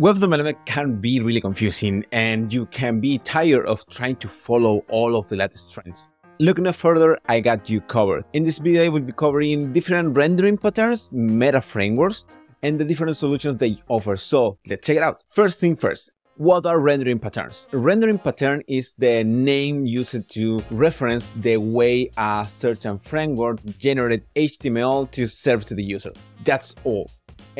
[0.00, 4.82] Web development can be really confusing and you can be tired of trying to follow
[4.88, 6.10] all of the latest trends.
[6.38, 8.24] Look no further, I got you covered.
[8.32, 12.24] In this video, I will be covering different rendering patterns, meta frameworks,
[12.62, 14.16] and the different solutions they offer.
[14.16, 15.22] So let's check it out.
[15.28, 17.68] First thing first, what are rendering patterns?
[17.74, 24.24] A rendering pattern is the name used to reference the way a certain framework generated
[24.34, 26.12] HTML to serve to the user.
[26.42, 27.10] That's all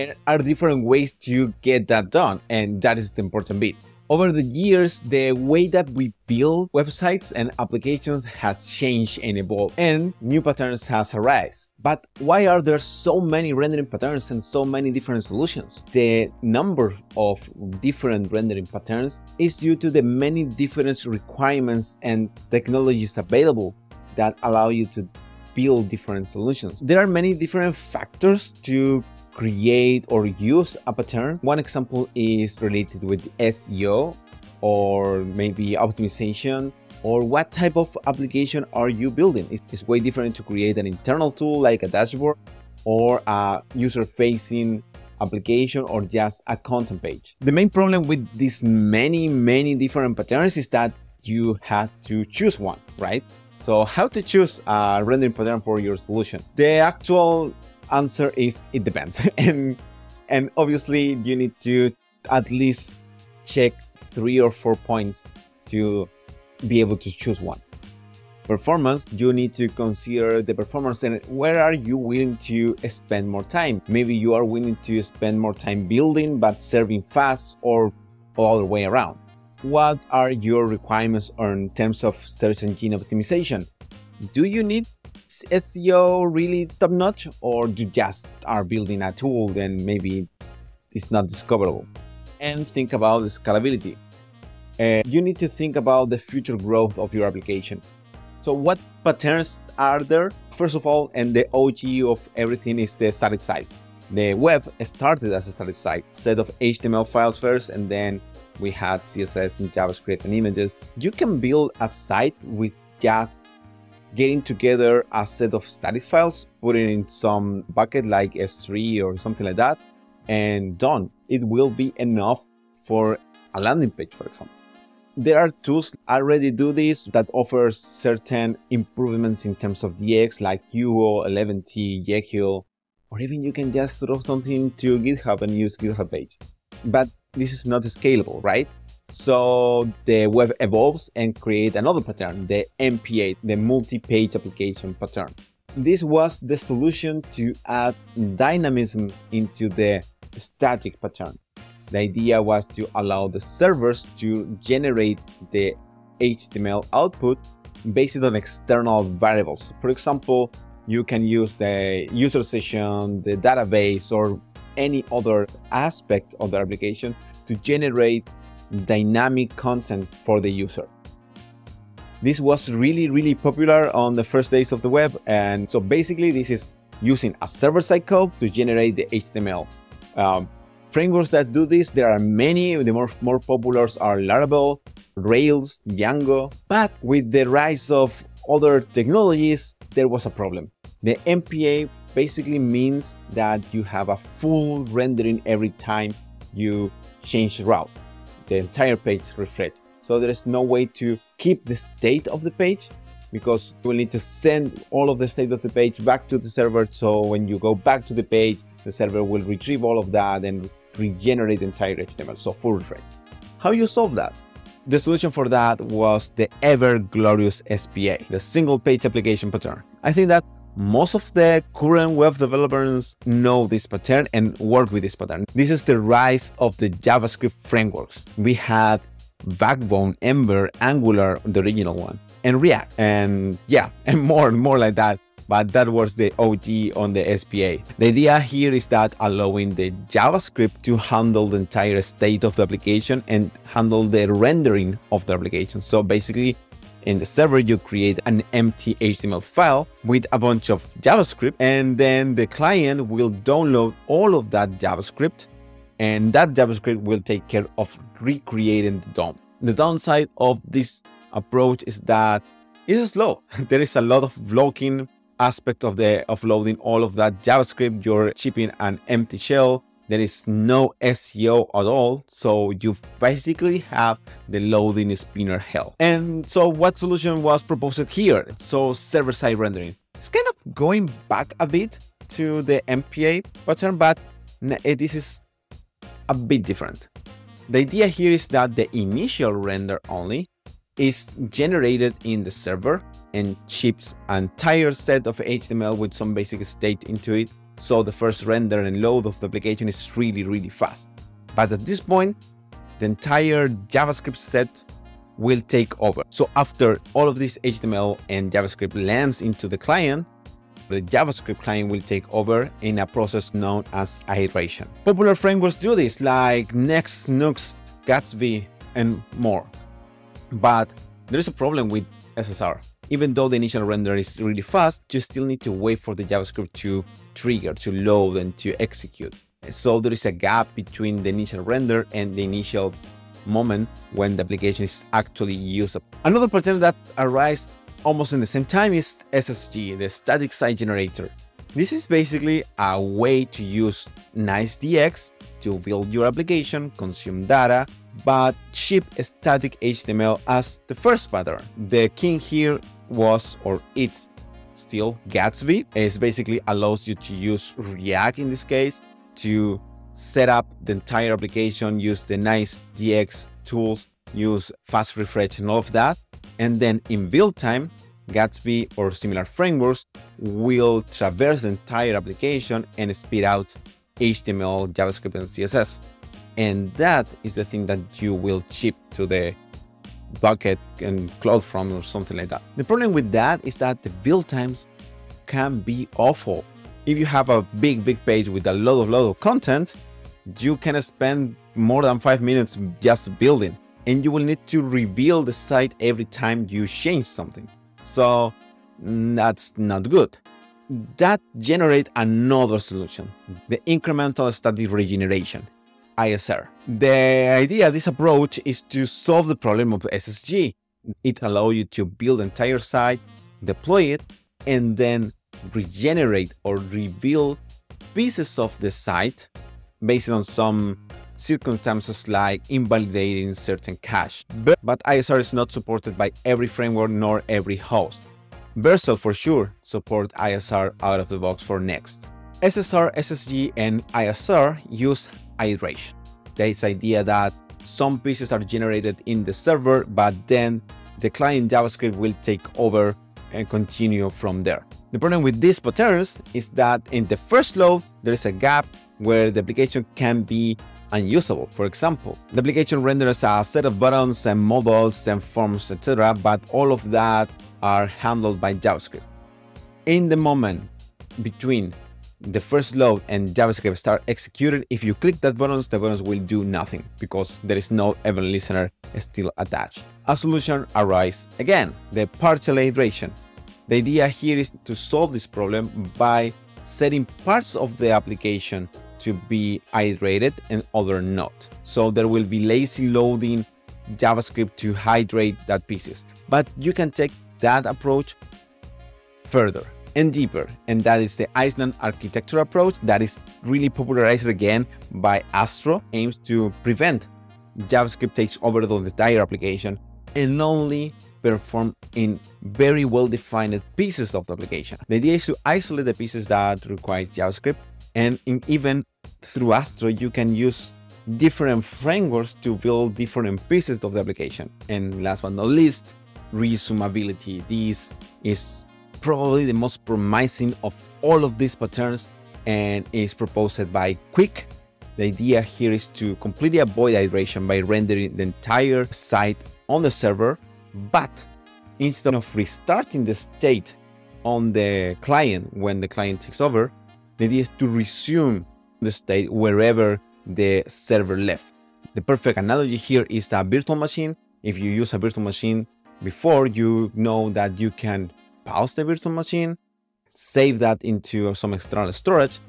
[0.01, 2.41] and are different ways to get that done.
[2.48, 3.77] And that is the important bit.
[4.09, 9.77] Over the years, the way that we build websites and applications has changed and evolved,
[9.78, 11.70] and new patterns has arisen.
[11.80, 15.84] But why are there so many rendering patterns and so many different solutions?
[15.92, 17.48] The number of
[17.80, 23.77] different rendering patterns is due to the many different requirements and technologies available
[24.17, 25.09] that allow you to
[25.55, 26.80] build different solutions.
[26.80, 29.05] There are many different factors to
[29.41, 31.39] create or use a pattern.
[31.41, 34.15] One example is related with SEO
[34.61, 36.70] or maybe optimization
[37.03, 39.48] or what type of application are you building.
[39.51, 42.37] It's, way different to create an internal tool like a dashboard
[42.84, 44.83] or a user-facing
[45.23, 47.34] application or just a content page.
[47.41, 50.92] The main problem with these many, many different patterns is that
[51.23, 53.25] you have to choose one, right?
[53.55, 56.45] So how to choose a rendering pattern for your solution?
[56.57, 57.55] The actual
[57.91, 59.28] answer is it depends.
[59.38, 59.77] and
[60.28, 61.91] and obviously you need to
[62.30, 63.00] at least
[63.44, 65.24] check three or four points
[65.66, 66.08] to
[66.66, 67.61] be able to choose one.
[68.44, 73.44] Performance, you need to consider the performance and where are you willing to spend more
[73.44, 73.80] time.
[73.86, 77.92] Maybe you are willing to spend more time building but serving fast or
[78.36, 79.18] all the way around.
[79.62, 83.68] What are your requirements in terms of search engine optimization?
[84.33, 84.86] Do you need
[85.28, 90.28] SEO really top notch, or you just are building a tool then maybe
[90.92, 91.86] it's not discoverable?
[92.41, 93.97] And think about the scalability.
[94.78, 97.83] Uh, you need to think about the future growth of your application.
[98.41, 100.30] So, what patterns are there?
[100.52, 103.70] First of all, and the OG of everything is the static site.
[104.11, 108.20] The web started as a static site, set of HTML files first, and then
[108.58, 110.77] we had CSS and JavaScript and images.
[110.96, 113.45] You can build a site with just
[114.15, 119.47] getting together a set of static files, putting in some bucket like S3 or something
[119.47, 119.79] like that,
[120.29, 121.11] and done.
[121.29, 122.45] It will be enough
[122.83, 123.19] for
[123.55, 124.55] a landing page, for example.
[125.17, 130.62] There are tools already do this that offers certain improvements in terms of DX like
[130.71, 132.67] Hugo, Eleventy, Jekyll,
[133.11, 136.38] or even you can just throw something to GitHub and use GitHub page.
[136.85, 138.69] But this is not scalable, right?
[139.11, 145.35] So the web evolves and create another pattern, the MPA, the multi-page application pattern.
[145.76, 147.97] This was the solution to add
[148.37, 150.03] dynamism into the
[150.37, 151.38] static pattern.
[151.91, 155.19] The idea was to allow the servers to generate
[155.50, 155.75] the
[156.21, 157.38] HTML output
[157.93, 159.75] based on external variables.
[159.81, 160.53] For example,
[160.87, 164.41] you can use the user session, the database, or
[164.77, 167.17] any other aspect of the application
[167.47, 168.29] to generate
[168.85, 170.88] dynamic content for the user.
[172.23, 175.19] This was really, really popular on the first days of the web.
[175.26, 176.70] And so basically this is
[177.00, 179.67] using a server-side code to generate the HTML.
[180.17, 180.49] Um,
[180.91, 182.76] frameworks that do this, there are many.
[182.76, 184.81] The more, more popular are Laravel,
[185.14, 186.53] Rails, Django.
[186.69, 190.70] But with the rise of other technologies, there was a problem.
[191.03, 196.12] The MPA basically means that you have a full rendering every time
[196.53, 196.91] you
[197.23, 197.91] change route
[198.50, 199.81] the entire page refreshed.
[200.02, 202.90] So there is no way to keep the state of the page
[203.32, 206.37] because you will need to send all of the state of the page back to
[206.37, 206.87] the server.
[206.90, 210.44] So when you go back to the page, the server will retrieve all of that
[210.44, 210.69] and
[210.99, 212.37] regenerate the entire HTML.
[212.37, 213.00] So full refresh.
[213.58, 214.34] How you solve that?
[214.88, 219.84] The solution for that was the ever glorious SPA, the single page application pattern.
[220.02, 220.44] I think that
[220.81, 225.44] most of the current web developers know this pattern and work with this pattern.
[225.55, 228.25] This is the rise of the JavaScript frameworks.
[228.38, 229.03] We had
[229.44, 234.94] Backbone, Ember, Angular, the original one, and React, and yeah, and more and more like
[234.94, 235.21] that.
[235.49, 237.85] But that was the OG on the SPA.
[237.99, 242.62] The idea here is that allowing the JavaScript to handle the entire state of the
[242.62, 245.81] application and handle the rendering of the application.
[245.81, 246.56] So basically,
[247.06, 251.99] in the server, you create an empty HTML file with a bunch of JavaScript, and
[251.99, 255.49] then the client will download all of that JavaScript,
[255.99, 259.38] and that JavaScript will take care of recreating the DOM.
[259.62, 261.02] The downside of this
[261.32, 262.43] approach is that
[262.87, 263.43] it's slow.
[263.69, 265.08] There is a lot of blocking
[265.38, 268.05] aspect of the of loading all of that JavaScript.
[268.05, 274.19] You're shipping an empty shell there is no SEO at all, so you basically have
[274.49, 275.95] the loading spinner hell.
[276.01, 278.45] And so what solution was proposed here?
[278.59, 279.95] So server-side rendering.
[280.17, 284.19] It's kind of going back a bit to the MPA pattern, but
[284.85, 285.43] eh, this is
[286.29, 287.09] a bit different.
[287.69, 290.49] The idea here is that the initial render only
[290.99, 293.01] is generated in the server
[293.33, 297.49] and ships an entire set of HTML with some basic state into it
[297.81, 301.11] so the first render and load of the application is really, really fast.
[301.56, 302.37] But at this point,
[302.99, 304.85] the entire JavaScript set
[305.38, 306.23] will take over.
[306.29, 310.27] So after all of this HTML and JavaScript lands into the client,
[310.91, 314.87] the JavaScript client will take over in a process known as hydration.
[315.05, 319.67] Popular frameworks do this like Next, Nuxt, Gatsby, and more.
[320.53, 320.93] But
[321.29, 322.05] there is a problem with
[322.37, 322.81] SSR
[323.11, 326.25] even though the initial render is really fast, you still need to wait for the
[326.25, 327.05] JavaScript to
[327.35, 329.35] trigger, to load, and to execute.
[329.71, 332.95] So there is a gap between the initial render and the initial
[333.47, 336.07] moment when the application is actually usable.
[336.25, 337.69] Another pattern that arises
[338.05, 341.31] almost in the same time is SSG, the static site generator.
[341.75, 347.87] This is basically a way to use nice DX to build your application, consume data,
[348.25, 351.63] but ship static HTML as the first pattern.
[351.77, 352.81] The king here
[353.11, 354.31] was or it's
[354.75, 355.85] still Gatsby.
[355.95, 359.03] It basically allows you to use React in this case
[359.37, 359.81] to
[360.12, 365.79] set up the entire application, use the nice DX tools, use fast refresh and all
[365.79, 366.19] of that.
[366.59, 367.91] And then in build time,
[368.29, 370.06] Gatsby or similar frameworks
[370.39, 373.75] will traverse the entire application and speed out
[374.17, 376.01] HTML, JavaScript, and CSS.
[376.56, 379.55] And that is the thing that you will ship to the
[380.41, 382.62] bucket and CloudFront or something like that.
[382.77, 384.87] The problem with that is that the build times
[385.47, 386.65] can be awful.
[387.06, 389.97] If you have a big, big page with a lot of, lot of content,
[390.59, 395.43] you can spend more than five minutes just building and you will need to reveal
[395.43, 397.69] the site every time you change something.
[398.03, 398.53] So
[399.05, 400.38] mm, that's not good.
[401.17, 403.31] That generate another solution,
[403.69, 405.67] the incremental static regeneration.
[406.26, 406.69] ISR.
[406.87, 410.72] The idea of this approach is to solve the problem of SSG.
[411.25, 413.20] It allows you to build entire site,
[413.64, 414.22] deploy it,
[414.67, 415.32] and then
[415.72, 417.58] regenerate or reveal
[418.14, 419.49] pieces of the site
[420.05, 420.99] based on some
[421.37, 424.44] circumstances like invalidating certain cache.
[424.82, 428.20] But ISR is not supported by every framework nor every host.
[428.76, 432.28] Vercel for sure support ISR out of the box for Next.
[432.62, 435.31] SSR, SSG, and ISR use
[435.61, 436.15] hydration.
[436.57, 437.53] This idea that
[437.85, 440.83] some pieces are generated in the server, but then
[441.19, 443.15] the client JavaScript will take over
[443.53, 444.85] and continue from there.
[445.12, 448.87] The problem with these patterns is that in the first load, there is a gap
[449.19, 450.77] where the application can be
[451.12, 451.69] unusable.
[451.75, 456.61] For example, the application renders a set of buttons and modals and forms, etc., but
[456.71, 457.51] all of that
[457.83, 459.23] are handled by JavaScript.
[460.06, 460.89] In the moment
[461.43, 461.93] between
[462.41, 466.39] the first load and JavaScript start executed, if you click that buttons, the buttons will
[466.39, 470.05] do nothing because there is no event listener still attached.
[470.27, 473.31] A solution arises again, the partial hydration.
[473.89, 476.53] The idea here is to solve this problem by
[476.85, 478.89] setting parts of the application
[479.19, 481.69] to be hydrated and other not.
[481.83, 483.67] So there will be lazy loading
[484.17, 486.25] JavaScript to hydrate that pieces.
[486.49, 488.35] But you can take that approach
[489.44, 489.85] further
[490.17, 495.43] and deeper, and that is the island architecture approach that is really popularized again by
[495.52, 497.29] Astro, aims to prevent
[497.79, 499.98] JavaScript takes over the entire application
[500.34, 504.98] and only perform in very well-defined pieces of the application.
[505.08, 507.76] The idea is to isolate the pieces that require JavaScript,
[508.14, 509.05] and even
[509.43, 510.94] through Astro, you can use
[511.36, 514.68] different frameworks to build different pieces of the application.
[514.88, 516.14] And last but not least,
[516.52, 517.66] resumability.
[517.68, 518.10] This
[518.42, 518.84] is
[519.20, 522.28] probably the most promising of all of these patterns
[522.66, 524.64] and is proposed by Qwik.
[525.16, 529.56] The idea here is to completely avoid hydration by rendering the entire site
[529.88, 530.58] on the server,
[531.10, 531.44] but
[531.98, 533.96] instead of restarting the state
[534.44, 536.90] on the client when the client takes over,
[537.36, 538.64] the idea is to resume
[539.00, 541.74] the state wherever the server left.
[542.14, 544.36] The perfect analogy here is a virtual machine.
[544.62, 545.86] If you use a virtual machine
[546.22, 548.30] before, you know that you can
[548.70, 549.76] pause the virtual machine,
[550.32, 552.60] save that into some external storage,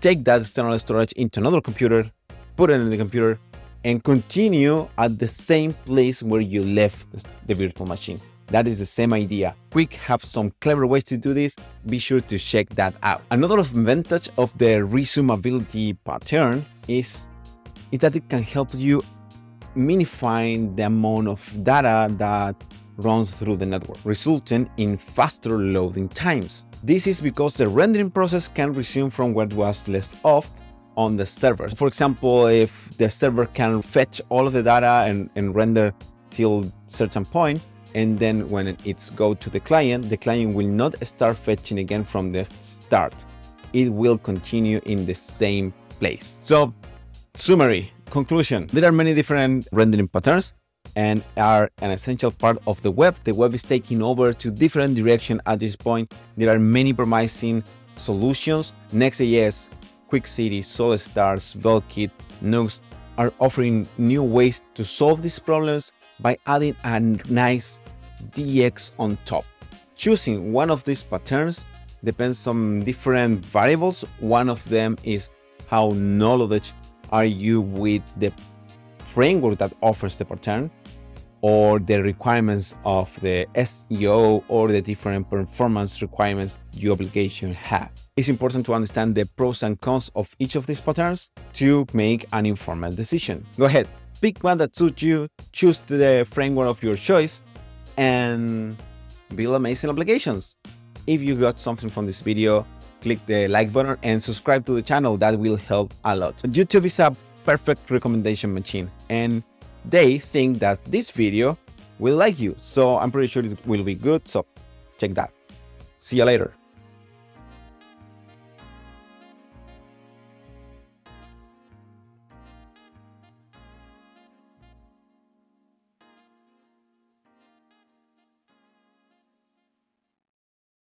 [0.00, 2.10] take that external storage into another computer,
[2.56, 3.38] put it in the computer,
[3.84, 7.08] and continue at the same place where you left
[7.46, 8.18] the virtual machine.
[8.46, 9.54] That is the same idea.
[9.72, 11.56] Qwik have some clever ways to do this.
[11.86, 13.20] Be sure to check that out.
[13.30, 17.28] Another advantage of the resumability pattern is,
[17.92, 19.02] is that it can help you
[19.76, 22.56] minifying the amount of data that
[22.96, 26.66] runs through the network, resulting in faster loading times.
[26.82, 30.50] This is because the rendering process can resume from where it was left off
[30.96, 31.68] on the server.
[31.68, 35.92] For example, if the server can fetch all of the data and, and render
[36.30, 37.60] till certain point,
[37.94, 42.04] and then when it's go to the client, the client will not start fetching again
[42.04, 43.14] from the start.
[43.72, 46.38] It will continue in the same place.
[46.42, 46.74] So,
[47.36, 48.68] summary, conclusion.
[48.72, 50.54] There are many different rendering patterns
[50.96, 53.16] and are an essential part of the web.
[53.24, 56.12] The web is taking over to different direction at this point.
[56.36, 57.64] There are many promising
[57.96, 58.72] solutions.
[58.92, 59.70] Next.js,
[60.10, 62.10] QwikCity, SolidStart, SvelteKit,
[62.42, 62.80] Nuxt
[63.16, 67.82] are offering new ways to solve these problems by adding a nice
[68.30, 69.44] DX on top.
[69.94, 71.66] Choosing one of these patterns
[72.02, 74.04] depends on different variables.
[74.20, 75.30] One of them is
[75.68, 76.72] how knowledge
[77.10, 78.32] are you with the
[79.14, 80.68] framework that offers the pattern
[81.40, 87.90] or the requirements of the SEO or the different performance requirements your application have.
[88.16, 92.26] It's important to understand the pros and cons of each of these patterns to make
[92.32, 93.46] an informed decision.
[93.56, 93.86] Go ahead,
[94.20, 97.44] pick one that suits you, choose the framework of your choice,
[97.96, 98.76] and
[99.36, 100.56] build amazing applications.
[101.06, 102.66] If you got something from this video,
[103.00, 105.16] click the like button and subscribe to the channel.
[105.18, 106.38] That will help a lot.
[106.38, 109.42] YouTube is a perfect recommendation machine and
[109.84, 111.58] they think that this video
[111.98, 112.54] will like you.
[112.58, 114.26] So I'm pretty sure it will be good.
[114.26, 114.46] So
[114.98, 115.32] check that.
[115.98, 116.52] See you later.